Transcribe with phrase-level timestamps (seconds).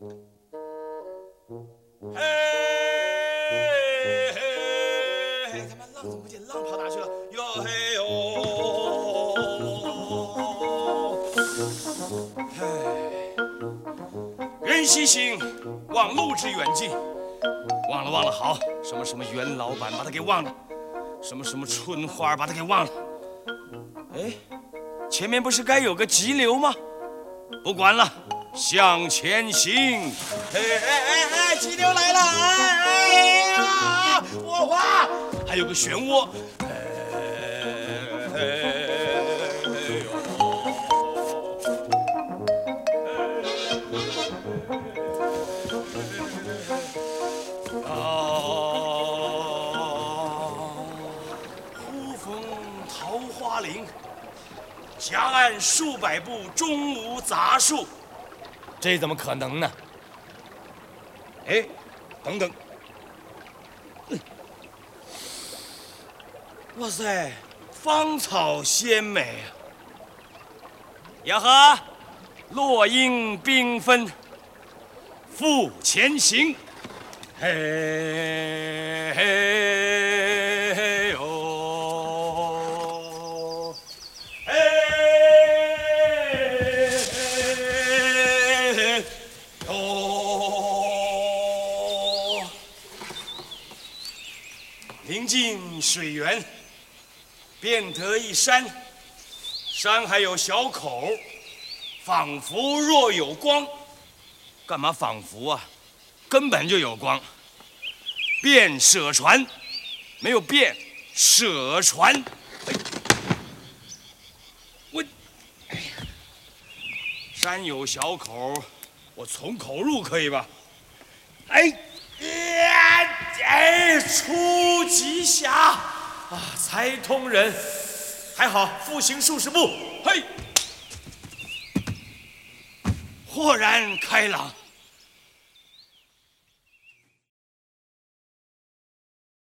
[0.00, 0.06] 嘿，
[5.52, 6.40] 嘿，他妈浪怎么不见？
[6.46, 7.06] 浪跑哪去了？
[7.32, 8.00] 哟嘿哟！
[14.62, 15.38] 人兮兮，
[15.90, 16.90] 忘路之远近。
[17.90, 20.50] 忘了忘了，好，什么什么袁老板，把他给忘了；
[21.20, 22.90] 什么什么春花，把他给忘了。
[24.14, 24.32] 哎，
[25.10, 26.74] 前面不是该有个急流吗？
[27.62, 28.10] 不管了，
[28.54, 30.12] 向前行。
[30.52, 32.20] 哎哎哎哎，急流来了！
[32.20, 33.08] 哎
[33.52, 35.08] 呀，我滑，
[35.48, 36.28] 还有个漩涡。
[52.88, 53.84] 桃花林
[54.98, 57.86] 夹岸数百步，中无杂树，
[58.80, 59.70] 这怎么可能呢？
[61.46, 61.64] 哎，
[62.24, 62.50] 等等，
[66.78, 67.32] 哇塞，
[67.70, 69.44] 芳草鲜美啊！
[71.24, 71.78] 呀呵，
[72.50, 74.10] 落英缤纷，
[75.34, 76.54] 复前行，
[77.38, 77.48] 嘿
[95.26, 96.44] 近水源，
[97.60, 98.64] 便得一山，
[99.72, 101.08] 山还有小口，
[102.04, 103.66] 仿佛若有光。
[104.66, 105.68] 干嘛仿佛啊？
[106.28, 107.20] 根本就有光。
[108.42, 109.44] 便舍船，
[110.20, 110.76] 没有便
[111.14, 112.22] 舍船。
[114.90, 115.02] 我，
[115.68, 115.82] 哎呀，
[117.34, 118.62] 山有小口，
[119.14, 120.46] 我从口入可以吧？
[121.48, 121.89] 哎。
[123.50, 126.40] 哎，出极侠啊！
[126.56, 127.52] 才通人，
[128.36, 129.68] 还好，复行数十步，
[130.04, 130.22] 嘿，
[133.26, 134.52] 豁然开朗。